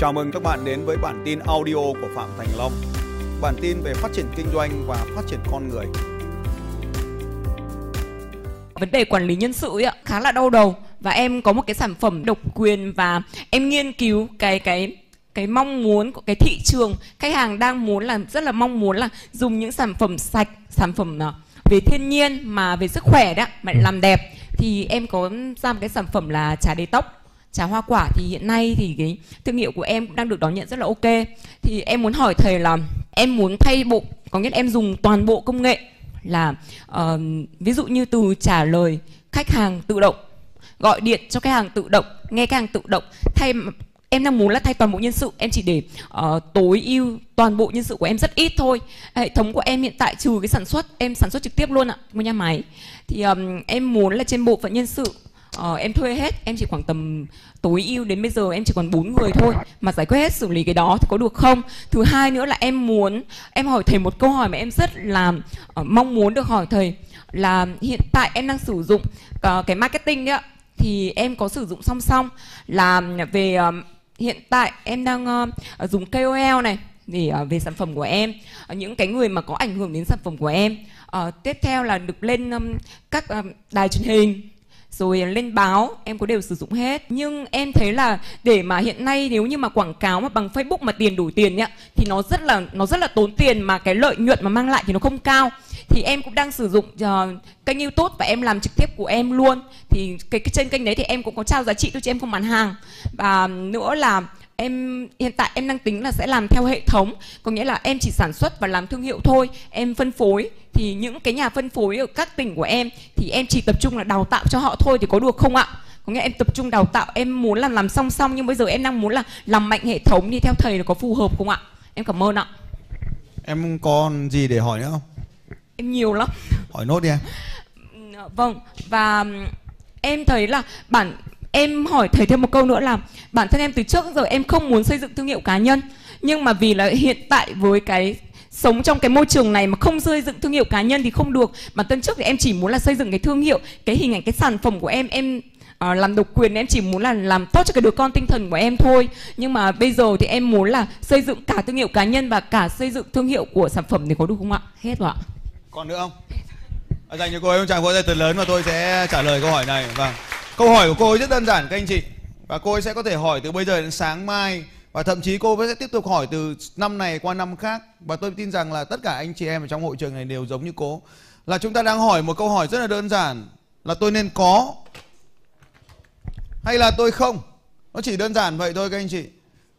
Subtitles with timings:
[0.00, 2.72] Chào mừng các bạn đến với bản tin audio của Phạm Thành Long.
[3.40, 5.86] Bản tin về phát triển kinh doanh và phát triển con người.
[8.74, 11.52] vấn đề quản lý nhân sự ấy, ạ, khá là đau đầu và em có
[11.52, 14.96] một cái sản phẩm độc quyền và em nghiên cứu cái cái
[15.34, 18.80] cái mong muốn của cái thị trường khách hàng đang muốn là rất là mong
[18.80, 21.32] muốn là dùng những sản phẩm sạch sản phẩm à,
[21.70, 24.20] về thiên nhiên mà về sức khỏe đó mà làm đẹp
[24.52, 25.30] thì em có
[25.62, 27.19] ra một cái sản phẩm là trà đế tóc
[27.52, 30.40] trà hoa quả thì hiện nay thì cái thương hiệu của em cũng đang được
[30.40, 31.26] đón nhận rất là ok.
[31.62, 32.78] Thì em muốn hỏi thầy là
[33.10, 35.78] em muốn thay bộ có nghĩa là em dùng toàn bộ công nghệ
[36.22, 36.54] là
[36.92, 37.20] uh,
[37.60, 38.98] ví dụ như từ trả lời
[39.32, 40.14] khách hàng tự động
[40.78, 43.52] gọi điện cho khách hàng tự động nghe khách hàng tự động thay
[44.10, 45.82] em đang muốn là thay toàn bộ nhân sự em chỉ để
[46.18, 48.80] uh, tối ưu toàn bộ nhân sự của em rất ít thôi.
[49.14, 51.70] Hệ thống của em hiện tại trừ cái sản xuất em sản xuất trực tiếp
[51.70, 52.62] luôn ạ một nhà máy.
[53.06, 55.04] Thì um, em muốn là trên bộ phận nhân sự
[55.56, 57.26] Ờ, em thuê hết em chỉ khoảng tầm
[57.62, 60.32] tối ưu đến bây giờ em chỉ còn bốn người thôi mà giải quyết hết
[60.32, 61.62] xử lý cái đó thì có được không?
[61.90, 64.90] Thứ hai nữa là em muốn em hỏi thầy một câu hỏi mà em rất
[64.96, 65.32] là
[65.80, 66.94] uh, mong muốn được hỏi thầy
[67.32, 69.02] là hiện tại em đang sử dụng
[69.34, 70.42] uh, cái marketing ấy ạ
[70.76, 72.28] thì em có sử dụng song song
[72.66, 73.00] là
[73.32, 73.74] về uh,
[74.18, 78.34] hiện tại em đang uh, dùng KOL này để uh, về sản phẩm của em
[78.72, 80.76] uh, những cái người mà có ảnh hưởng đến sản phẩm của em.
[81.16, 82.72] Uh, tiếp theo là được lên um,
[83.10, 84.50] các uh, đài truyền hình
[84.90, 87.02] rồi lên báo em có đều sử dụng hết.
[87.08, 90.48] Nhưng em thấy là để mà hiện nay nếu như mà quảng cáo mà bằng
[90.54, 93.62] Facebook mà tiền đổi tiền nhá thì nó rất là nó rất là tốn tiền
[93.62, 95.50] mà cái lợi nhuận mà mang lại thì nó không cao.
[95.88, 99.06] Thì em cũng đang sử dụng uh, kênh YouTube và em làm trực tiếp của
[99.06, 99.62] em luôn.
[99.90, 102.10] Thì cái, cái trên kênh đấy thì em cũng có trao giá trị thôi chứ
[102.10, 102.74] em không bán hàng.
[103.18, 104.22] Và nữa là
[104.60, 107.14] em hiện tại em đang tính là sẽ làm theo hệ thống.
[107.42, 109.48] Có nghĩa là em chỉ sản xuất và làm thương hiệu thôi.
[109.70, 110.50] Em phân phối.
[110.72, 113.76] Thì những cái nhà phân phối ở các tỉnh của em thì em chỉ tập
[113.80, 115.68] trung là đào tạo cho họ thôi thì có được không ạ?
[116.06, 117.06] Có nghĩa em tập trung đào tạo.
[117.14, 119.80] Em muốn là làm song song nhưng bây giờ em đang muốn là làm mạnh
[119.84, 121.60] hệ thống thì theo thầy là có phù hợp không ạ?
[121.94, 122.46] Em cảm ơn ạ.
[123.44, 125.00] Em còn gì để hỏi nữa không?
[125.76, 126.28] em nhiều lắm.
[126.72, 127.18] Hỏi nốt đi em.
[128.36, 129.24] vâng và
[130.02, 131.16] em thấy là bản
[131.50, 132.98] em hỏi thầy thêm một câu nữa là
[133.32, 135.58] bản thân em từ trước đến giờ em không muốn xây dựng thương hiệu cá
[135.58, 135.80] nhân
[136.22, 138.16] nhưng mà vì là hiện tại với cái
[138.50, 141.10] sống trong cái môi trường này mà không xây dựng thương hiệu cá nhân thì
[141.10, 143.58] không được bản thân trước thì em chỉ muốn là xây dựng cái thương hiệu
[143.86, 145.40] cái hình ảnh cái sản phẩm của em em
[145.84, 148.26] uh, làm độc quyền em chỉ muốn là làm tốt cho cái đứa con tinh
[148.28, 151.62] thần của em thôi nhưng mà bây giờ thì em muốn là xây dựng cả
[151.66, 154.26] thương hiệu cá nhân và cả xây dựng thương hiệu của sản phẩm thì có
[154.26, 155.16] được không ạ hết rồi ạ
[155.70, 156.10] Còn nữa không?
[157.08, 159.22] À, dành cho cô ấy một tràng vỗ tay thật lớn và tôi sẽ trả
[159.22, 159.86] lời câu hỏi này.
[159.96, 160.14] Vâng.
[160.60, 162.02] Câu hỏi của cô ấy rất đơn giản, các anh chị.
[162.48, 164.64] Và cô ấy sẽ có thể hỏi từ bây giờ đến sáng mai.
[164.92, 167.82] Và thậm chí cô ấy sẽ tiếp tục hỏi từ năm này qua năm khác.
[168.00, 170.24] Và tôi tin rằng là tất cả anh chị em ở trong hội trường này
[170.24, 171.02] đều giống như cô.
[171.46, 173.48] Là chúng ta đang hỏi một câu hỏi rất là đơn giản.
[173.84, 174.74] Là tôi nên có
[176.64, 177.38] hay là tôi không?
[177.94, 179.24] Nó chỉ đơn giản vậy thôi, các anh chị.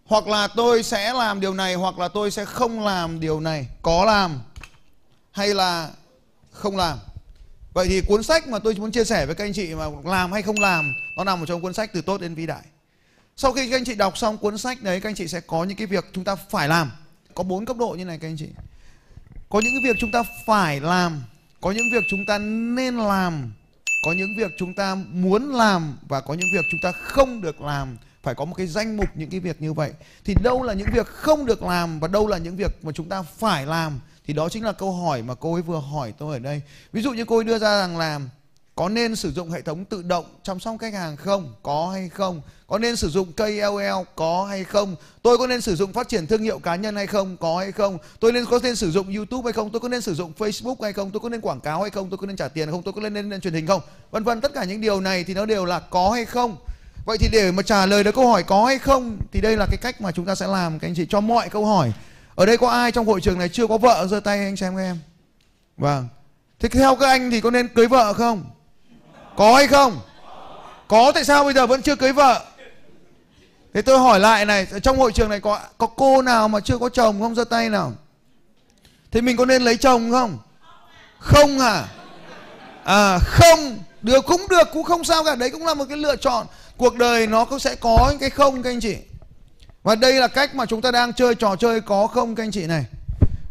[0.05, 3.67] Hoặc là tôi sẽ làm điều này, hoặc là tôi sẽ không làm điều này.
[3.81, 4.39] Có làm
[5.31, 5.89] hay là
[6.51, 6.97] không làm?
[7.73, 10.31] Vậy thì cuốn sách mà tôi muốn chia sẻ với các anh chị mà làm
[10.31, 12.63] hay không làm, nó nằm ở trong cuốn sách từ tốt đến vĩ đại.
[13.35, 15.63] Sau khi các anh chị đọc xong cuốn sách đấy, các anh chị sẽ có
[15.63, 16.91] những cái việc chúng ta phải làm.
[17.35, 18.47] Có bốn cấp độ như này các anh chị.
[19.49, 21.23] Có những cái việc chúng ta phải làm,
[21.61, 23.53] có những việc chúng ta nên làm,
[24.05, 27.61] có những việc chúng ta muốn làm và có những việc chúng ta không được
[27.61, 27.97] làm.
[28.23, 29.91] Phải có một cái danh mục những cái việc như vậy.
[30.25, 33.09] Thì đâu là những việc không được làm và đâu là những việc mà chúng
[33.09, 33.99] ta phải làm?
[34.27, 36.61] Thì đó chính là câu hỏi mà cô ấy vừa hỏi tôi ở đây.
[36.93, 38.19] Ví dụ như cô ấy đưa ra rằng là
[38.75, 41.53] có nên sử dụng hệ thống tự động chăm sóc khách hàng không?
[41.63, 42.41] Có hay không?
[42.67, 44.95] Có nên sử dụng KOL có hay không?
[45.21, 47.37] Tôi có nên sử dụng phát triển thương hiệu cá nhân hay không?
[47.37, 47.97] Có hay không?
[48.19, 49.69] Tôi nên có nên sử dụng YouTube hay không?
[49.69, 51.11] Tôi có nên sử dụng Facebook hay không?
[51.11, 52.09] Tôi có nên quảng cáo hay không?
[52.09, 52.83] Tôi có nên trả tiền hay không?
[52.83, 53.81] Tôi có nên lên, lên truyền hình không?
[54.11, 56.57] Vân vân tất cả những điều này thì nó đều là có hay không?
[57.05, 59.65] Vậy thì để mà trả lời được câu hỏi có hay không thì đây là
[59.69, 61.91] cái cách mà chúng ta sẽ làm các anh chị cho mọi câu hỏi
[62.35, 64.75] ở đây có ai trong hội trường này chưa có vợ giơ tay anh xem
[64.75, 64.99] các em?
[65.77, 66.07] Vâng.
[66.59, 68.43] Thế theo các anh thì có nên cưới vợ không?
[69.37, 69.99] Có hay không?
[70.87, 72.45] Có, tại sao bây giờ vẫn chưa cưới vợ?
[73.73, 76.77] Thế tôi hỏi lại này trong hội trường này có có cô nào mà chưa
[76.77, 77.35] có chồng không?
[77.35, 77.93] Giơ tay nào.
[79.11, 80.37] Thế mình có nên lấy chồng không?
[81.19, 81.85] Không hả?
[82.83, 83.79] À không.
[84.01, 85.35] Được, cũng được, cũng không sao cả.
[85.35, 86.47] Đấy cũng là một cái lựa chọn.
[86.77, 88.97] Cuộc đời nó cũng sẽ có những cái không, các anh chị
[89.83, 92.51] và đây là cách mà chúng ta đang chơi trò chơi có không các anh
[92.51, 92.85] chị này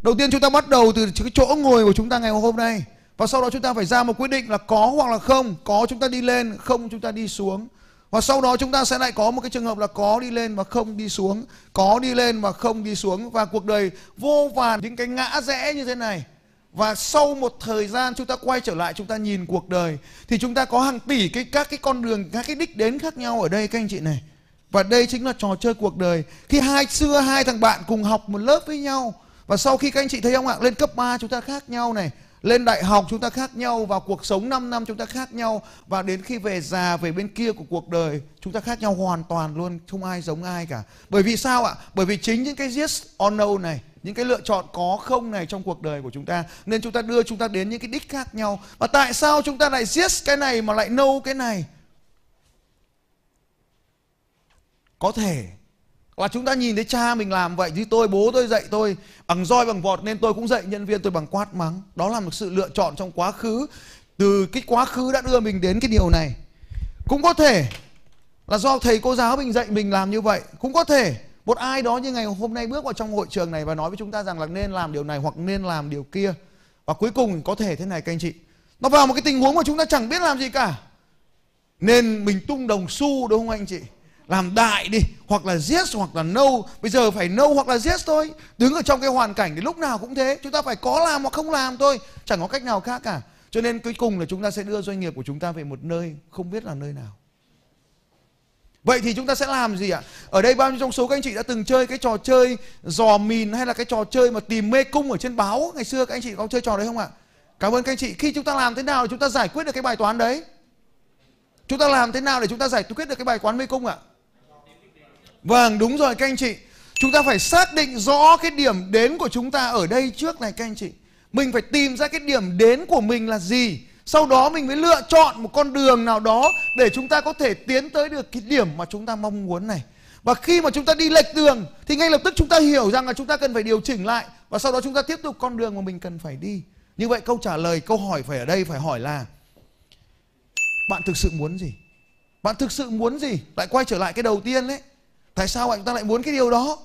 [0.03, 2.56] đầu tiên chúng ta bắt đầu từ cái chỗ ngồi của chúng ta ngày hôm
[2.56, 2.85] nay
[3.17, 5.55] và sau đó chúng ta phải ra một quyết định là có hoặc là không
[5.65, 7.69] có chúng ta đi lên không chúng ta đi xuống
[8.11, 10.31] và sau đó chúng ta sẽ lại có một cái trường hợp là có đi
[10.31, 13.91] lên và không đi xuống có đi lên và không đi xuống và cuộc đời
[14.17, 16.25] vô vàn những cái ngã rẽ như thế này
[16.73, 19.99] và sau một thời gian chúng ta quay trở lại chúng ta nhìn cuộc đời
[20.29, 22.99] thì chúng ta có hàng tỷ cái các cái con đường các cái đích đến
[22.99, 24.23] khác nhau ở đây các anh chị này
[24.71, 26.25] và đây chính là trò chơi cuộc đời.
[26.49, 29.15] Khi hai xưa hai thằng bạn cùng học một lớp với nhau
[29.47, 31.71] và sau khi các anh chị thấy không ạ, lên cấp 3 chúng ta khác
[31.71, 32.11] nhau này,
[32.43, 33.87] lên đại học chúng ta khác nhau.
[33.87, 35.63] Vào cuộc sống 5 năm chúng ta khác nhau.
[35.87, 38.95] Và đến khi về già về bên kia của cuộc đời chúng ta khác nhau
[38.95, 39.79] hoàn toàn luôn.
[39.91, 40.83] Không ai giống ai cả.
[41.09, 41.75] Bởi vì sao ạ?
[41.95, 45.31] Bởi vì chính những cái yes or no này những cái lựa chọn có không
[45.31, 47.81] này trong cuộc đời của chúng ta nên chúng ta đưa chúng ta đến những
[47.81, 48.61] cái đích khác nhau.
[48.79, 51.65] Và tại sao chúng ta lại yes cái này mà lại no cái này?
[55.00, 55.47] Có thể.
[56.17, 58.97] Là chúng ta nhìn thấy cha mình làm vậy, như tôi, bố tôi dạy tôi,
[59.26, 61.82] bằng roi, bằng vọt, nên tôi cũng dạy nhân viên tôi bằng quát mắng.
[61.97, 63.67] Đó là một sự lựa chọn trong quá khứ.
[64.17, 66.35] Từ cái quá khứ đã đưa mình đến cái điều này.
[67.08, 67.69] Cũng có thể
[68.47, 70.41] là do thầy cô giáo mình dạy mình làm như vậy.
[70.58, 73.50] Cũng có thể một ai đó như ngày hôm nay bước vào trong hội trường
[73.50, 75.91] này và nói với chúng ta rằng là nên làm điều này hoặc nên làm
[75.91, 76.35] điều kia.
[76.87, 78.32] Và cuối cùng có thể thế này, các anh chị.
[78.81, 80.81] Nó vào một cái tình huống mà chúng ta chẳng biết làm gì cả.
[81.81, 83.81] Nên mình tung đồng xu, đúng không anh chị?
[84.31, 86.44] Làm đại đi, hoặc là yes hoặc là no
[86.82, 89.61] bây giờ phải no hoặc là yes thôi đứng ở trong cái hoàn cảnh thì
[89.61, 92.47] lúc nào cũng thế chúng ta phải có làm hoặc không làm thôi chẳng có
[92.47, 95.12] cách nào khác cả cho nên cuối cùng là chúng ta sẽ đưa doanh nghiệp
[95.17, 97.17] của chúng ta về một nơi không biết là nơi nào
[98.85, 100.03] Vậy thì chúng ta sẽ làm gì ạ?
[100.31, 102.59] Ở đây bao nhiêu trong số các anh chị đã từng chơi cái trò chơi
[102.83, 105.85] dò mìn hay là cái trò chơi mà tìm mê cung ở trên báo ngày
[105.85, 107.09] xưa các anh chị có chơi trò đấy không ạ?
[107.59, 108.15] Cảm ơn các anh chị.
[108.19, 110.19] Khi chúng ta làm thế nào để chúng ta giải quyết được cái bài toán
[110.19, 110.44] đấy?
[111.69, 113.67] Chúng ta làm thế nào để chúng ta giải quyết được cái bài toán mê
[113.67, 113.97] cung ạ?
[115.43, 116.55] Vâng, đúng rồi các anh chị.
[116.95, 120.41] Chúng ta phải xác định rõ cái điểm đến của chúng ta ở đây trước
[120.41, 120.91] này các anh chị.
[121.33, 123.81] Mình phải tìm ra cái điểm đến của mình là gì.
[124.07, 127.33] Sau đó mình mới lựa chọn một con đường nào đó để chúng ta có
[127.33, 129.83] thể tiến tới được cái điểm mà chúng ta mong muốn này.
[130.23, 132.91] Và khi mà chúng ta đi lệch đường thì ngay lập tức chúng ta hiểu
[132.91, 135.21] rằng là chúng ta cần phải điều chỉnh lại và sau đó chúng ta tiếp
[135.23, 136.63] tục con đường mà mình cần phải đi.
[136.97, 139.27] Như vậy câu trả lời, câu hỏi phải ở đây phải hỏi là
[140.89, 141.73] bạn thực sự muốn gì?
[142.43, 143.41] Bạn thực sự muốn gì?
[143.57, 144.81] Lại quay trở lại cái đầu tiên đấy
[145.35, 146.79] tại sao anh ta lại muốn cái điều đó?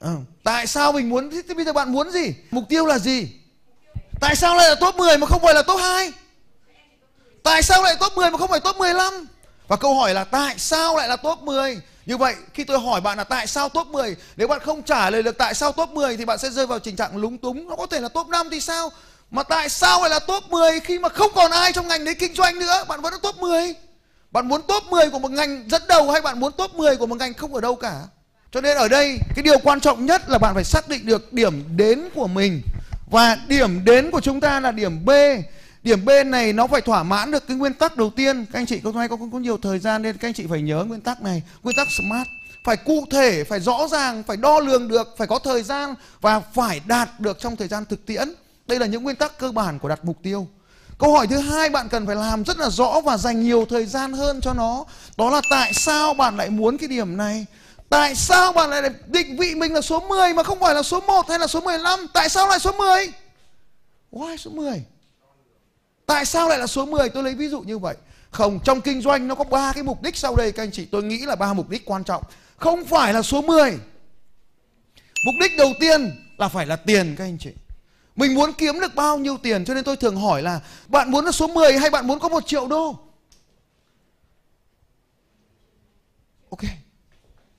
[0.00, 0.14] À,
[0.44, 2.34] tại sao mình muốn thế bây giờ bạn muốn gì?
[2.50, 3.28] Mục tiêu là gì?
[4.20, 6.12] Tại sao lại là top 10 mà không phải là top 2
[7.42, 9.26] tại sao lại top 10 mà không phải top 15
[9.68, 13.00] và câu hỏi là tại sao lại là top 10 như vậy khi tôi hỏi
[13.00, 15.90] bạn là tại sao top 10 Nếu bạn không trả lời được tại sao top
[15.90, 17.68] 10 Thì bạn sẽ rơi vào tình trạng lúng túng.
[17.68, 18.92] Nó có thể là top 5 thì sao?
[19.30, 22.14] Mà tại sao lại là top 10 Khi mà không còn ai trong ngành đấy
[22.14, 22.84] kinh doanh nữa?
[22.88, 23.74] Bạn vẫn là top 10
[24.30, 27.06] bạn muốn top 10 của một ngành dẫn đầu hay bạn muốn top 10 của
[27.06, 28.02] một ngành không ở đâu cả?
[28.52, 31.32] Cho nên ở đây cái điều quan trọng nhất là bạn phải xác định được
[31.32, 32.62] điểm đến của mình.
[33.10, 35.10] Và điểm đến của chúng ta là điểm B.
[35.82, 38.44] Điểm B này nó phải thỏa mãn được cái nguyên tắc đầu tiên.
[38.52, 40.46] Các anh chị hôm nay có, có, có nhiều thời gian nên các anh chị
[40.50, 42.28] phải nhớ nguyên tắc này nguyên tắc smart.
[42.64, 46.40] Phải cụ thể phải rõ ràng phải đo lường được phải có thời gian và
[46.40, 48.28] phải đạt được trong thời gian thực tiễn.
[48.66, 50.48] Đây là những nguyên tắc cơ bản của đặt mục tiêu.
[50.98, 53.86] Câu hỏi thứ hai bạn cần phải làm rất là rõ và dành nhiều thời
[53.86, 54.84] gian hơn cho nó.
[55.16, 57.46] Đó là tại sao bạn lại muốn cái điểm này?
[57.88, 61.00] Tại sao bạn lại định vị mình là số 10 mà không phải là số
[61.00, 62.06] 1 hay là số 15?
[62.12, 63.12] Tại sao lại số 10?
[64.12, 64.84] Why số 10?
[66.06, 67.08] Tại sao lại là số 10?
[67.08, 67.96] Tôi lấy ví dụ như vậy.
[68.30, 70.84] Không, trong kinh doanh nó có ba cái mục đích sau đây các anh chị.
[70.84, 72.22] Tôi nghĩ là ba mục đích quan trọng.
[72.56, 73.70] Không phải là số 10.
[75.24, 77.50] Mục đích đầu tiên là phải là tiền các anh chị.
[78.16, 81.24] Mình muốn kiếm được bao nhiêu tiền cho nên tôi thường hỏi là bạn muốn
[81.24, 82.98] là số 10 hay bạn muốn có một triệu đô?
[86.50, 86.60] Ok.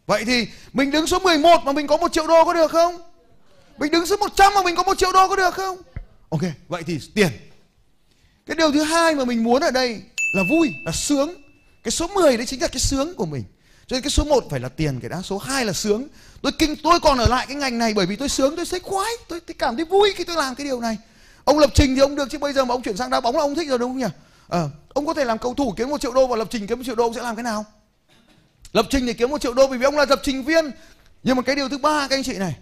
[0.05, 2.97] Vậy thì mình đứng số 11 mà mình có một triệu đô có được không?
[3.77, 5.77] Mình đứng số 100 mà mình có một triệu đô có được không?
[6.29, 7.29] Ok, vậy thì tiền.
[8.45, 10.01] Cái điều thứ hai mà mình muốn ở đây
[10.33, 11.33] là vui, là sướng.
[11.83, 13.43] Cái số 10 đấy chính là cái sướng của mình.
[13.87, 16.07] Cho nên cái số 1 phải là tiền cái đã, số 2 là sướng.
[16.41, 18.79] Tôi kinh tôi còn ở lại cái ngành này bởi vì tôi sướng, tôi thấy
[18.79, 20.97] khoái, tôi, tôi cảm thấy vui khi tôi làm cái điều này.
[21.43, 23.35] Ông lập trình thì ông được chứ bây giờ mà ông chuyển sang đá bóng
[23.35, 24.07] là ông thích rồi đúng không nhỉ?
[24.47, 26.79] Ờ, ông có thể làm cầu thủ kiếm một triệu đô và lập trình kiếm
[26.79, 27.65] một triệu đô ông sẽ làm cái nào?
[28.73, 30.71] Lập trình thì kiếm một triệu đô vì ông là lập trình viên.
[31.23, 32.55] Nhưng mà cái điều thứ ba các anh chị này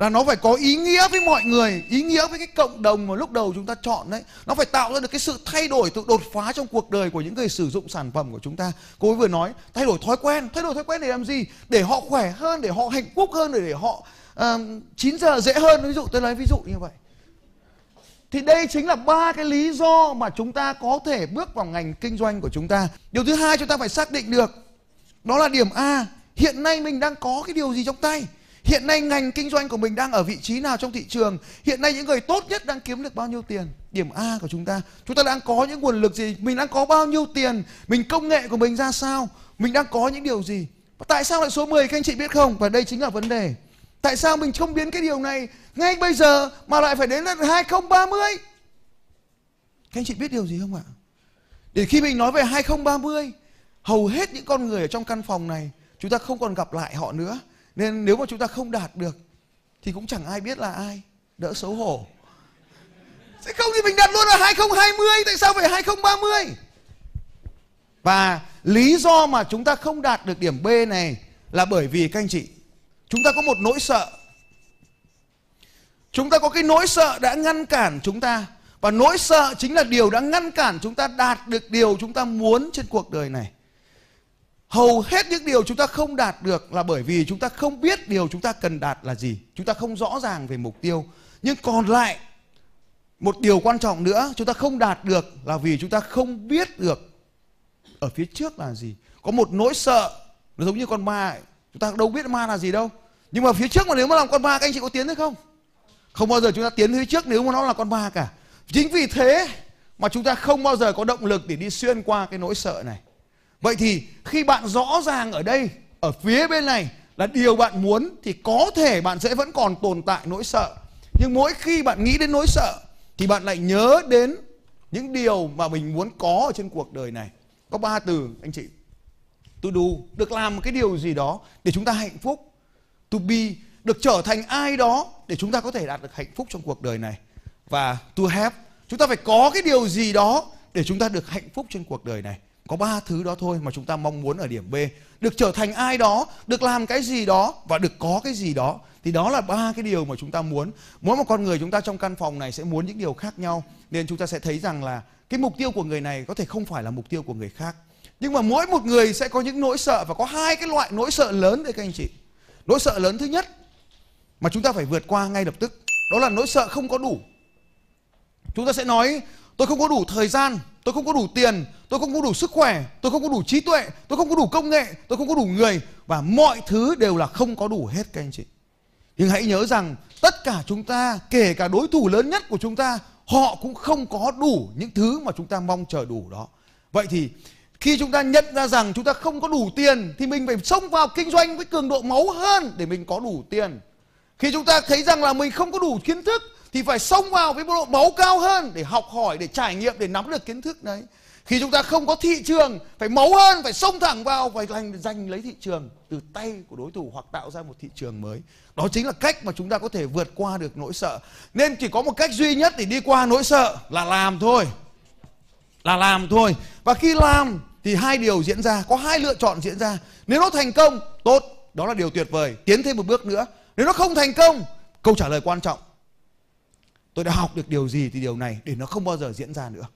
[0.00, 3.06] là nó phải có ý nghĩa với mọi người ý nghĩa với cái cộng đồng
[3.06, 4.22] mà lúc đầu chúng ta chọn đấy.
[4.46, 7.10] Nó phải tạo ra được cái sự thay đổi sự đột phá trong cuộc đời
[7.10, 8.72] của những người sử dụng sản phẩm của chúng ta.
[8.98, 10.48] Cô ấy vừa nói thay đổi thói quen.
[10.54, 11.44] Thay đổi thói quen để làm gì?
[11.68, 14.06] Để họ khỏe hơn để họ hạnh phúc hơn để, để họ
[14.40, 14.60] uh,
[14.96, 15.82] 9 giờ dễ hơn.
[15.82, 16.92] Ví dụ tôi lấy ví dụ như vậy.
[18.30, 21.64] Thì đây chính là ba cái lý do mà chúng ta có thể bước vào
[21.64, 22.88] ngành kinh doanh của chúng ta.
[23.12, 24.50] Điều thứ hai chúng ta phải xác định được
[25.24, 26.06] đó là điểm a.
[26.36, 28.26] Hiện nay mình đang có cái điều gì trong tay?
[28.64, 31.38] Hiện nay ngành kinh doanh của mình đang ở vị trí nào trong thị trường?
[31.64, 33.68] Hiện nay những người tốt nhất đang kiếm được bao nhiêu tiền?
[33.92, 34.80] Điểm A của chúng ta.
[35.06, 36.36] Chúng ta đang có những nguồn lực gì?
[36.38, 37.62] Mình đang có bao nhiêu tiền?
[37.88, 39.28] Mình công nghệ của mình ra sao?
[39.58, 40.66] Mình đang có những điều gì?
[40.98, 42.58] Và tại sao lại số 10 các anh chị biết không?
[42.58, 43.54] Và đây chính là vấn đề.
[44.02, 47.24] Tại sao mình không biến cái điều này ngay bây giờ mà lại phải đến
[47.24, 48.20] năm 2030?
[49.92, 50.82] Các anh chị biết điều gì không ạ?
[51.72, 53.32] Để khi mình nói về 2030
[53.82, 56.72] hầu hết những con người ở trong căn phòng này, chúng ta không còn gặp
[56.72, 57.40] lại họ nữa
[57.80, 59.18] nên nếu mà chúng ta không đạt được,
[59.82, 61.02] thì cũng chẳng ai biết là ai.
[61.38, 62.06] Đỡ xấu hổ.
[63.40, 66.30] Sẽ không thì mình đặt luôn là 2020 tại sao phải 2030
[68.02, 71.16] và lý do mà chúng ta không đạt được điểm B này
[71.52, 72.48] là bởi vì các anh chị,
[73.08, 74.10] chúng ta có một nỗi sợ.
[76.12, 78.46] Chúng ta có cái nỗi sợ đã ngăn cản chúng ta.
[78.80, 82.12] Và nỗi sợ chính là điều đã ngăn cản chúng ta đạt được điều chúng
[82.12, 83.50] ta muốn trên cuộc đời này
[84.70, 87.80] hầu hết những điều chúng ta không đạt được là bởi vì chúng ta không
[87.80, 89.38] biết điều chúng ta cần đạt là gì.
[89.54, 91.04] Chúng ta không rõ ràng về mục tiêu.
[91.42, 92.18] Nhưng còn lại,
[93.20, 96.48] một điều quan trọng nữa, chúng ta không đạt được là vì chúng ta không
[96.48, 97.10] biết được
[97.98, 98.94] ở phía trước là gì.
[99.22, 100.10] Có một nỗi sợ,
[100.56, 101.40] nó giống như con ma ấy.
[101.72, 102.90] chúng ta đâu biết ma là gì đâu.
[103.32, 105.06] Nhưng mà phía trước mà nếu mà làm con ma, các anh chị có tiến
[105.06, 105.34] hay không?
[106.12, 108.28] Không bao giờ chúng ta tiến phía trước nếu mà nó là con ma cả.
[108.66, 109.48] Chính vì thế
[109.98, 112.54] mà chúng ta không bao giờ có động lực để đi xuyên qua cái nỗi
[112.54, 113.00] sợ này
[113.60, 117.82] vậy thì khi bạn rõ ràng ở đây, ở phía bên này, là điều bạn
[117.82, 120.76] muốn thì có thể bạn sẽ vẫn còn tồn tại nỗi sợ.
[121.20, 122.78] Nhưng mỗi khi bạn nghĩ đến nỗi sợ
[123.18, 124.36] thì bạn lại nhớ đến
[124.90, 127.30] những điều mà mình muốn có ở trên cuộc đời này.
[127.70, 128.62] Có ba từ, anh chị.
[129.62, 129.80] To do,
[130.16, 132.52] được làm một cái điều gì đó để chúng ta hạnh phúc.
[133.10, 136.32] To be, được trở thành ai đó để chúng ta có thể đạt được hạnh
[136.36, 137.18] phúc trong cuộc đời này.
[137.68, 138.56] Và to have,
[138.88, 141.84] chúng ta phải có cái điều gì đó để chúng ta được hạnh phúc trên
[141.84, 142.38] cuộc đời này
[142.70, 144.74] có ba thứ đó thôi mà chúng ta mong muốn ở điểm B.
[145.20, 148.54] Được trở thành ai đó, được làm cái gì đó và được có cái gì
[148.54, 150.70] đó, thì đó là ba cái điều mà chúng ta muốn.
[151.00, 153.38] Mỗi một con người chúng ta trong căn phòng này sẽ muốn những điều khác
[153.38, 153.64] nhau.
[153.90, 156.44] Nên chúng ta sẽ thấy rằng là cái mục tiêu của người này có thể
[156.44, 157.76] không phải là mục tiêu của người khác.
[158.20, 160.90] Nhưng mà mỗi một người sẽ có những nỗi sợ và có hai cái loại
[160.92, 162.08] nỗi sợ lớn đấy các anh chị.
[162.66, 163.48] Nỗi sợ lớn thứ nhất
[164.40, 165.80] mà chúng ta phải vượt qua ngay lập tức,
[166.12, 167.18] đó là nỗi sợ không có đủ.
[168.54, 169.20] Chúng ta sẽ nói,
[169.56, 172.34] tôi không có đủ thời gian tôi không có đủ tiền tôi không có đủ
[172.34, 175.18] sức khỏe tôi không có đủ trí tuệ tôi không có đủ công nghệ tôi
[175.18, 178.30] không có đủ người và mọi thứ đều là không có đủ hết các anh
[178.30, 178.44] chị
[179.16, 182.58] nhưng hãy nhớ rằng tất cả chúng ta kể cả đối thủ lớn nhất của
[182.58, 186.26] chúng ta họ cũng không có đủ những thứ mà chúng ta mong chờ đủ
[186.30, 186.48] đó
[186.92, 187.28] vậy thì
[187.80, 190.56] khi chúng ta nhận ra rằng chúng ta không có đủ tiền thì mình phải
[190.64, 193.80] xông vào kinh doanh với cường độ máu hơn để mình có đủ tiền
[194.38, 197.30] khi chúng ta thấy rằng là mình không có đủ kiến thức thì phải xông
[197.30, 200.46] vào với độ máu cao hơn để học hỏi, để trải nghiệm, để nắm được
[200.46, 201.02] kiến thức đấy.
[201.44, 204.66] Khi chúng ta không có thị trường, phải máu hơn, phải xông thẳng vào, phải
[204.66, 207.88] giành giành lấy thị trường từ tay của đối thủ hoặc tạo ra một thị
[207.94, 208.40] trường mới.
[208.76, 211.18] Đó chính là cách mà chúng ta có thể vượt qua được nỗi sợ.
[211.54, 214.66] Nên chỉ có một cách duy nhất để đi qua nỗi sợ là làm thôi.
[215.82, 216.56] Là làm thôi.
[216.84, 219.98] Và khi làm thì hai điều diễn ra, có hai lựa chọn diễn ra.
[220.26, 221.42] Nếu nó thành công, tốt.
[221.74, 222.56] Đó là điều tuyệt vời.
[222.64, 223.46] Tiến thêm một bước nữa.
[223.76, 224.64] Nếu nó không thành công,
[225.02, 225.78] câu trả lời quan trọng
[227.14, 229.54] tôi đã học được điều gì thì điều này để nó không bao giờ diễn
[229.54, 229.86] ra nữa.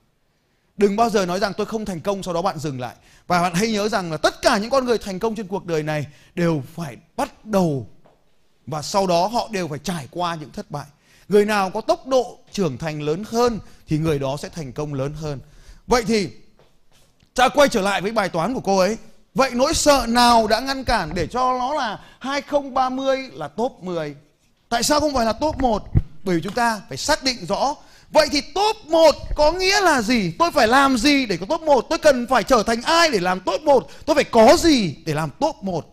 [0.77, 2.95] Đừng bao giờ nói rằng tôi không thành công sau đó bạn dừng lại.
[3.27, 5.67] Và bạn hãy nhớ rằng là tất cả những con người thành công trên cuộc
[5.67, 7.87] đời này đều phải bắt đầu
[8.67, 10.87] và sau đó họ đều phải trải qua những thất bại.
[11.29, 14.95] Người nào có tốc độ trưởng thành lớn hơn thì người đó sẽ thành công
[14.95, 15.41] lớn hơn.
[15.87, 16.31] Vậy thì,
[17.35, 18.97] ta quay trở lại với bài toán của cô ấy.
[19.35, 24.15] Vậy nỗi sợ nào đã ngăn cản để cho nó là 2030 là top 10
[24.69, 25.83] tại sao không phải là top 1
[26.25, 27.75] bởi vì chúng ta phải xác định rõ
[28.15, 30.33] Vậy thì top 1 có nghĩa là gì?
[30.39, 31.87] Tôi phải làm gì để có top 1?
[31.91, 33.91] Tôi cần phải trở thành ai để làm top 1?
[34.07, 35.87] Tôi phải có gì để làm top 1?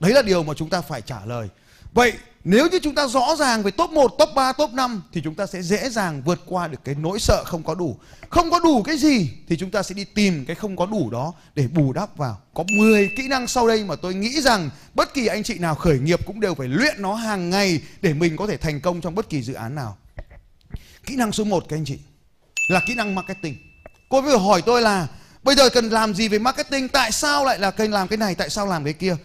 [0.00, 1.48] Đấy là điều mà chúng ta phải trả lời.
[1.92, 2.12] Vậy
[2.44, 5.34] nếu như chúng ta rõ ràng về top 1, top 3, top 5 thì chúng
[5.34, 7.96] ta sẽ dễ dàng vượt qua được cái nỗi sợ không có đủ.
[8.28, 11.10] Không có đủ cái gì thì chúng ta sẽ đi tìm cái không có đủ
[11.10, 12.40] đó để bù đắp vào.
[12.54, 15.74] Có 10 kỹ năng sau đây mà tôi nghĩ rằng bất kỳ anh chị nào
[15.74, 19.00] khởi nghiệp cũng đều phải luyện nó hàng ngày để mình có thể thành công
[19.00, 19.96] trong bất kỳ dự án nào.
[21.06, 21.98] Kỹ năng số 1 các anh chị
[22.68, 23.56] là kỹ năng marketing.
[24.08, 25.06] Cô vừa hỏi tôi là
[25.42, 26.88] bây giờ cần làm gì về marketing?
[26.88, 28.34] Tại sao lại là cần làm cái này?
[28.34, 29.16] Tại sao làm cái kia?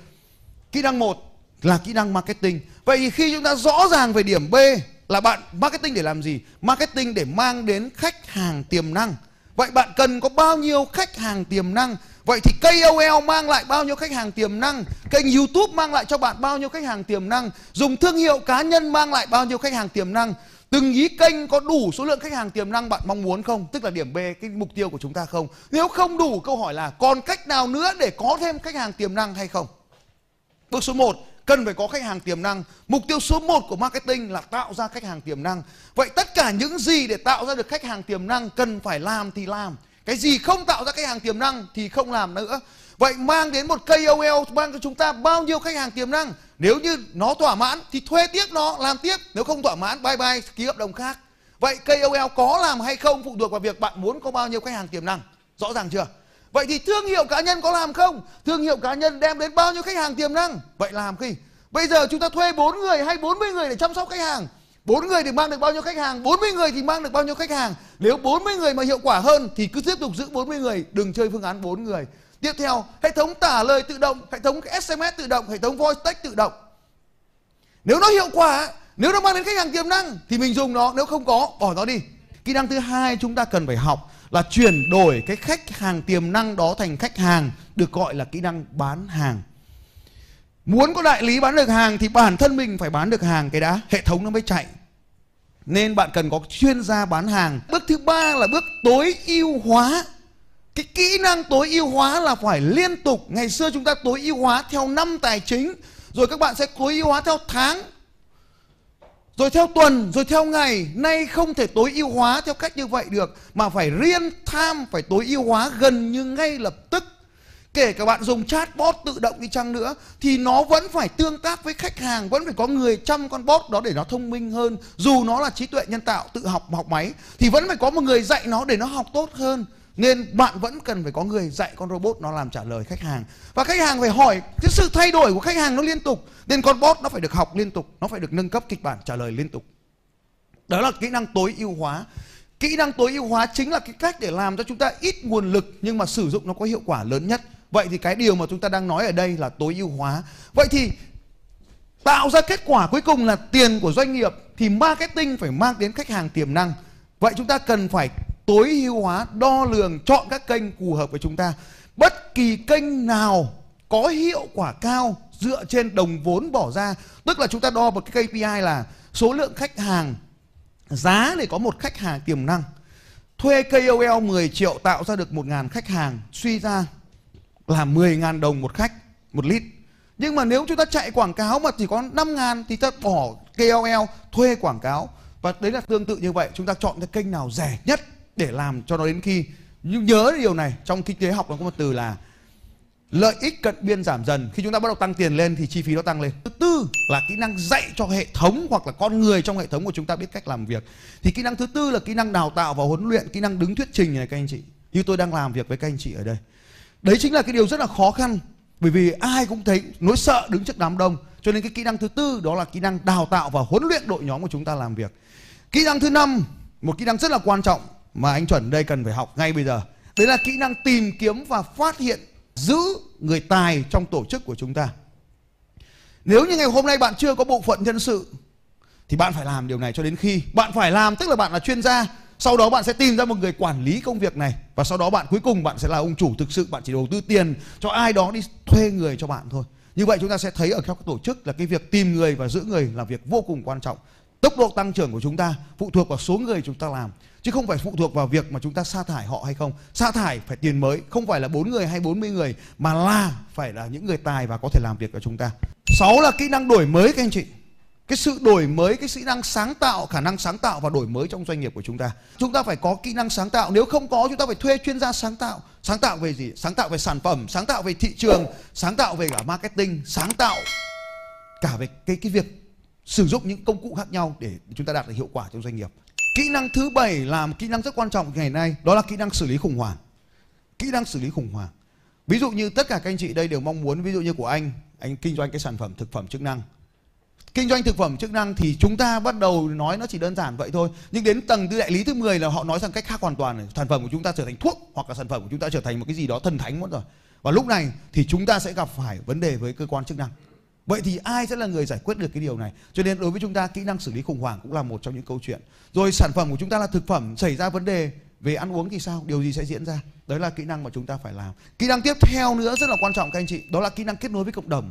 [0.72, 1.29] Kỹ năng 1
[1.62, 2.60] là kỹ năng marketing.
[2.86, 4.56] Vậy thì khi chúng ta rõ ràng về điểm B
[5.10, 6.40] là bạn marketing để làm gì?
[6.62, 9.16] Marketing để mang đến khách hàng tiềm năng.
[9.56, 11.96] Vậy bạn cần có bao nhiêu khách hàng tiềm năng?
[12.26, 14.84] Vậy thì KOL mang lại bao nhiêu khách hàng tiềm năng?
[15.12, 17.50] Kênh YouTube mang lại cho bạn bao nhiêu khách hàng tiềm năng?
[17.74, 20.34] Dùng thương hiệu cá nhân mang lại bao nhiêu khách hàng tiềm năng?
[20.70, 23.68] từng ý kênh có đủ số lượng khách hàng tiềm năng bạn mong muốn không
[23.72, 26.58] tức là điểm b, cái mục tiêu của chúng ta không nếu không đủ, câu
[26.58, 29.68] hỏi là còn cách nào nữa để có thêm khách hàng tiềm năng hay không
[30.72, 31.16] bước số 1
[31.50, 32.64] cần phải có khách hàng tiềm năng.
[32.88, 35.62] Mục tiêu số 1 của marketing là tạo ra khách hàng tiềm năng.
[35.96, 39.00] Vậy tất cả những gì để tạo ra được khách hàng tiềm năng cần phải
[39.00, 39.76] làm thì làm.
[40.06, 42.60] Cái gì không tạo ra khách hàng tiềm năng thì không làm nữa.
[42.98, 46.34] Vậy mang đến một KOL mang cho chúng ta bao nhiêu khách hàng tiềm năng?
[46.60, 49.18] Nếu như nó thỏa mãn thì thuê tiếp nó, làm tiếp.
[49.34, 51.18] Nếu không thỏa mãn, bye bye, ký hợp đồng khác.
[51.60, 53.24] Vậy KOL có làm hay không?
[53.24, 55.22] Phụ thuộc vào việc bạn muốn có bao nhiêu khách hàng tiềm năng.
[55.58, 56.06] Rõ ràng chưa?
[56.52, 58.22] Vậy thì thương hiệu cá nhân có làm không?
[58.46, 60.60] Thương hiệu cá nhân đem đến bao nhiêu khách hàng tiềm năng?
[60.78, 61.36] Vậy làm khi
[61.72, 64.48] bây giờ chúng ta thuê 4 người hay 40 người để chăm sóc khách hàng?
[64.86, 66.24] 4 người thì mang được bao nhiêu khách hàng?
[66.24, 67.74] 40 người thì mang được bao nhiêu khách hàng?
[68.00, 71.14] Nếu 40 người mà hiệu quả hơn thì cứ tiếp tục giữ 40 người, đừng
[71.14, 72.06] chơi phương án 4 người.
[72.42, 75.78] Tiếp theo, hệ thống tả lời tự động, hệ thống sms tự động, hệ thống
[75.78, 76.52] voice text tự động.
[77.84, 80.74] Nếu nó hiệu quả, nếu nó mang đến khách hàng tiềm năng thì mình dùng
[80.74, 82.02] nó, nếu không có, bỏ nó đi.
[82.46, 86.02] Kỹ năng thứ hai chúng ta cần phải học là chuyển đổi cái khách hàng
[86.02, 89.42] tiềm năng đó thành khách hàng, được gọi là kỹ năng bán hàng.
[90.66, 93.50] Muốn có đại lý bán được hàng thì bản thân mình phải bán được hàng
[93.50, 94.66] cái đã, hệ thống nó mới chạy.
[95.66, 97.60] Nên bạn cần có chuyên gia bán hàng.
[97.70, 100.06] Bước thứ ba là bước tối ưu hóa.
[100.76, 103.26] Cái kỹ năng tối ưu hóa là phải liên tục.
[103.30, 105.74] Ngày xưa chúng ta tối ưu hóa theo năm tài chính,
[106.14, 107.82] rồi các bạn sẽ tối ưu hóa theo tháng
[109.40, 112.88] rồi theo tuần, rồi theo ngày, nay không thể tối ưu hóa theo cách như
[112.88, 117.04] vậy được, mà phải real time, phải tối ưu hóa gần như ngay lập tức.
[117.74, 121.42] Kể cả bạn dùng chatbot tự động đi chăng nữa, thì nó vẫn phải tương
[121.42, 124.30] tác với khách hàng, vẫn phải có người chăm con bot đó để nó thông
[124.30, 124.78] minh hơn.
[124.98, 127.90] Dù nó là trí tuệ nhân tạo tự học học máy, thì vẫn phải có
[127.90, 129.66] một người dạy nó để nó học tốt hơn
[130.00, 133.00] nên bạn vẫn cần phải có người dạy con robot nó làm trả lời khách
[133.00, 133.24] hàng.
[133.54, 136.26] Và khách hàng phải hỏi, cái sự thay đổi của khách hàng nó liên tục.
[136.48, 138.84] Nên con bot nó phải được học liên tục, nó phải được nâng cấp kịch
[138.84, 139.64] bản trả lời liên tục.
[140.68, 142.06] Đó là kỹ năng tối ưu hóa.
[142.60, 145.16] Kỹ năng tối ưu hóa chính là cái cách để làm cho chúng ta ít
[145.26, 147.42] nguồn lực nhưng mà sử dụng nó có hiệu quả lớn nhất.
[147.72, 150.24] Vậy thì cái điều mà chúng ta đang nói ở đây là tối ưu hóa.
[150.54, 150.92] Vậy thì
[152.04, 155.76] tạo ra kết quả cuối cùng là tiền của doanh nghiệp thì marketing phải mang
[155.80, 156.74] đến khách hàng tiềm năng.
[157.20, 158.10] Vậy chúng ta cần phải
[158.50, 161.54] tối ưu hóa, đo lường, chọn các kênh phù hợp với chúng ta.
[161.98, 163.54] Bất kỳ kênh nào
[163.90, 167.90] có hiệu quả cao dựa trên đồng vốn bỏ ra, tức là chúng ta đo
[167.90, 170.16] một cái KPI là số lượng khách hàng,
[170.90, 172.64] giá để có một khách hàng tiềm năng.
[173.38, 176.86] Thuê KOL 10 triệu tạo ra được 1.000 khách hàng, suy ra
[177.68, 178.94] là 10.000 đồng một khách,
[179.34, 179.64] một lít
[180.18, 183.36] nhưng mà nếu chúng ta chạy quảng cáo mà chỉ có 5.000 thì ta bỏ
[183.58, 185.10] KOL thuê quảng cáo.
[185.42, 188.02] Và đấy là tương tự như vậy, chúng ta chọn cái kênh nào rẻ nhất
[188.40, 189.46] để làm cho nó đến khi.
[189.84, 192.18] Nhưng nhớ điều này, trong kinh tế học nó có một từ là
[193.12, 194.50] lợi ích cận biên giảm dần.
[194.54, 196.32] Khi chúng ta bắt đầu tăng tiền lên thì chi phí nó tăng lên.
[196.44, 199.68] Thứ tư là kỹ năng dạy cho hệ thống hoặc là con người trong hệ
[199.68, 200.84] thống của chúng ta biết cách làm việc.
[201.24, 203.60] Thì kỹ năng thứ tư là kỹ năng đào tạo và huấn luyện, kỹ năng
[203.60, 204.62] đứng thuyết trình này, các anh chị.
[204.94, 206.38] Như tôi đang làm việc với các anh chị ở đây.
[207.02, 208.40] Đấy chính là cái điều rất là khó khăn,
[208.80, 211.18] bởi vì ai cũng thấy nỗi sợ đứng trước đám đông.
[211.42, 213.84] Cho nên cái kỹ năng thứ tư đó là kỹ năng đào tạo và huấn
[213.84, 215.14] luyện đội nhóm của chúng ta làm việc.
[215.72, 216.44] Kỹ năng thứ năm,
[216.82, 217.82] một kỹ năng rất là quan trọng
[218.20, 219.82] mà anh chuẩn đây cần phải học ngay bây giờ.
[220.18, 222.20] Đấy là kỹ năng tìm kiếm và phát hiện,
[222.56, 222.78] giữ
[223.20, 224.90] người tài trong tổ chức của chúng ta.
[226.26, 228.28] Nếu như ngày hôm nay bạn chưa có bộ phận nhân sự,
[229.10, 230.42] thì bạn phải làm điều này cho đến khi.
[230.54, 232.06] Bạn phải làm, tức là bạn là chuyên gia,
[232.40, 234.98] sau đó bạn sẽ tìm ra một người quản lý công việc này, và sau
[234.98, 237.22] đó bạn, cuối cùng bạn sẽ là ông chủ thực sự, bạn chỉ đầu tư
[237.22, 239.64] tiền cho ai đó đi thuê người cho bạn thôi.
[239.96, 242.36] Như vậy chúng ta sẽ thấy ở các tổ chức là cái việc tìm người
[242.36, 243.98] và giữ người là việc vô cùng quan trọng.
[244.42, 247.12] Tốc độ tăng trưởng của chúng ta phụ thuộc vào số người chúng ta làm
[247.42, 249.72] chứ không phải phụ thuộc vào việc mà chúng ta sa thải họ hay không.
[249.94, 253.32] Sa thải phải tiền mới, không phải là bốn người hay 40 người, mà là
[253.54, 255.52] phải là những người tài và có thể làm việc cho chúng ta.
[255.86, 257.46] Sáu là kỹ năng đổi mới, các anh chị.
[258.08, 261.08] Cái sự đổi mới, cái kỹ năng sáng tạo, khả năng sáng tạo và đổi
[261.08, 262.12] mới trong doanh nghiệp của chúng ta.
[262.38, 263.72] Chúng ta phải có kỹ năng sáng tạo.
[263.72, 265.62] Nếu không có, chúng ta phải thuê chuyên gia sáng tạo.
[265.84, 266.52] Sáng tạo về gì?
[266.56, 270.02] Sáng tạo về sản phẩm, sáng tạo về thị trường, sáng tạo về cả marketing,
[270.06, 270.56] sáng tạo
[271.62, 272.46] cả về cái cái việc
[273.06, 275.62] sử dụng những công cụ khác nhau để chúng ta đạt được hiệu quả trong
[275.62, 275.90] doanh nghiệp
[276.40, 279.02] kỹ năng thứ bảy là một kỹ năng rất quan trọng ngày nay, đó là
[279.02, 279.98] kỹ năng xử lý khủng hoảng.
[280.80, 281.70] Kỹ năng xử lý khủng hoảng.
[282.28, 284.34] Ví dụ như tất cả các anh chị đây đều mong muốn, ví dụ như
[284.34, 286.62] của anh anh kinh doanh cái sản phẩm thực phẩm chức năng.
[287.54, 290.36] Kinh doanh thực phẩm chức năng thì chúng ta bắt đầu nói nó chỉ đơn
[290.36, 292.92] giản vậy thôi, nhưng đến tầng tư đại lý thứ 10 là họ nói rằng
[292.92, 295.28] cách khác hoàn toàn, sản phẩm của chúng ta trở thành thuốc hoặc là sản
[295.28, 297.02] phẩm của chúng ta trở thành một cái gì đó thần thánh mất rồi.
[297.42, 300.18] Và lúc này thì chúng ta sẽ gặp phải vấn đề với cơ quan chức
[300.18, 300.30] năng
[300.90, 302.72] vậy thì ai sẽ là người giải quyết được cái điều này?
[302.94, 305.02] Cho nên đối với chúng ta kỹ năng xử lý khủng hoảng cũng là một
[305.02, 305.62] trong những câu chuyện.
[305.94, 308.76] Rồi sản phẩm của chúng ta là thực phẩm xảy ra vấn đề về ăn
[308.76, 309.24] uống thì sao?
[309.28, 310.02] Điều gì sẽ diễn ra?
[310.28, 311.54] Đấy là kỹ năng mà chúng ta phải làm.
[311.80, 314.04] Kỹ năng tiếp theo nữa rất là quan trọng các anh chị đó là kỹ
[314.04, 314.90] năng kết nối với cộng đồng.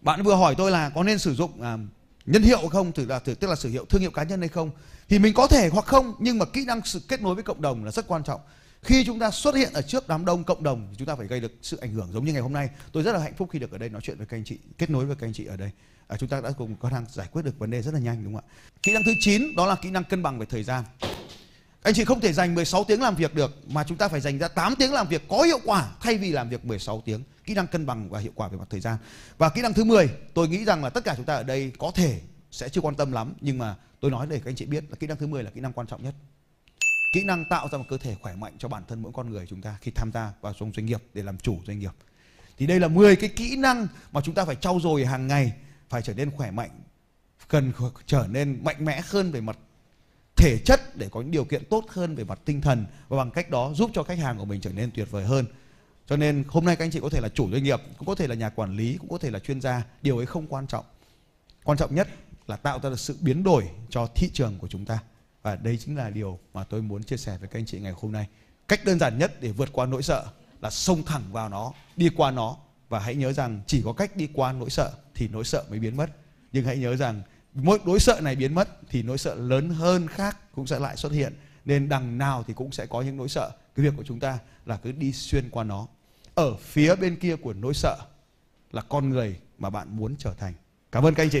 [0.00, 1.78] Bạn vừa hỏi tôi là có nên sử dụng à,
[2.26, 2.92] nhân hiệu không?
[2.92, 4.70] Tức là tức là sử hiệu thương hiệu cá nhân hay không?
[5.08, 7.62] Thì mình có thể hoặc không nhưng mà kỹ năng sự kết nối với cộng
[7.62, 8.40] đồng là rất quan trọng
[8.82, 11.26] khi chúng ta xuất hiện ở trước đám đông cộng đồng thì chúng ta phải
[11.26, 12.68] gây được sự ảnh hưởng giống như ngày hôm nay.
[12.92, 14.58] Tôi rất là hạnh phúc khi được ở đây nói chuyện với các anh chị
[14.78, 15.70] kết nối với các anh chị ở đây.
[16.08, 18.24] À, chúng ta đã cùng có năng giải quyết được vấn đề rất là nhanh
[18.24, 18.52] đúng không ạ?
[18.82, 20.84] Kỹ năng thứ 9 đó là kỹ năng cân bằng về thời gian.
[21.82, 24.38] Anh chị không thể dành 16 tiếng làm việc được mà chúng ta phải dành
[24.38, 27.22] ra 8 tiếng làm việc có hiệu quả thay vì làm việc 16 tiếng.
[27.44, 28.96] Kỹ năng cân bằng và hiệu quả về mặt thời gian.
[29.38, 31.72] Và kỹ năng thứ 10 tôi nghĩ rằng là tất cả chúng ta ở đây
[31.78, 34.64] có thể sẽ chưa quan tâm lắm nhưng mà tôi nói để các anh chị
[34.64, 36.14] biết là kỹ năng thứ 10 là kỹ năng quan trọng nhất
[37.16, 39.46] kỹ năng tạo ra một cơ thể khỏe mạnh cho bản thân mỗi con người
[39.46, 41.92] chúng ta khi tham gia vào trong doanh nghiệp để làm chủ doanh nghiệp.
[42.58, 45.52] Thì đây là 10 cái kỹ năng mà chúng ta phải trau dồi hàng ngày,
[45.88, 46.70] phải trở nên khỏe mạnh,
[47.48, 47.72] cần
[48.06, 49.58] trở nên mạnh mẽ hơn về mặt
[50.36, 53.30] thể chất để có những điều kiện tốt hơn về mặt tinh thần và bằng
[53.30, 55.44] cách đó giúp cho khách hàng của mình trở nên tuyệt vời hơn.
[56.06, 58.14] Cho nên hôm nay các anh chị có thể là chủ doanh nghiệp, cũng có
[58.14, 60.66] thể là nhà quản lý, cũng có thể là chuyên gia, điều ấy không quan
[60.66, 60.84] trọng.
[61.64, 62.08] Quan trọng nhất
[62.46, 64.98] là tạo ra được sự biến đổi cho thị trường của chúng ta
[65.46, 67.92] và đây chính là điều mà tôi muốn chia sẻ với các anh chị ngày
[67.96, 68.28] hôm nay.
[68.68, 70.26] Cách đơn giản nhất để vượt qua nỗi sợ
[70.60, 72.56] là xông thẳng vào nó, đi qua nó.
[72.88, 75.78] Và hãy nhớ rằng chỉ có cách đi qua nỗi sợ thì nỗi sợ mới
[75.78, 76.10] biến mất.
[76.52, 77.22] Nhưng hãy nhớ rằng
[77.54, 80.96] mỗi nỗi sợ này biến mất thì nỗi sợ lớn hơn khác cũng sẽ lại
[80.96, 81.34] xuất hiện.
[81.64, 83.50] Nên đằng nào thì cũng sẽ có những nỗi sợ.
[83.76, 85.86] Cái việc của chúng ta là cứ đi xuyên qua nó.
[86.34, 87.96] Ở phía bên kia của nỗi sợ
[88.72, 90.54] là con người mà bạn muốn trở thành.
[90.92, 91.40] Cảm ơn các anh chị.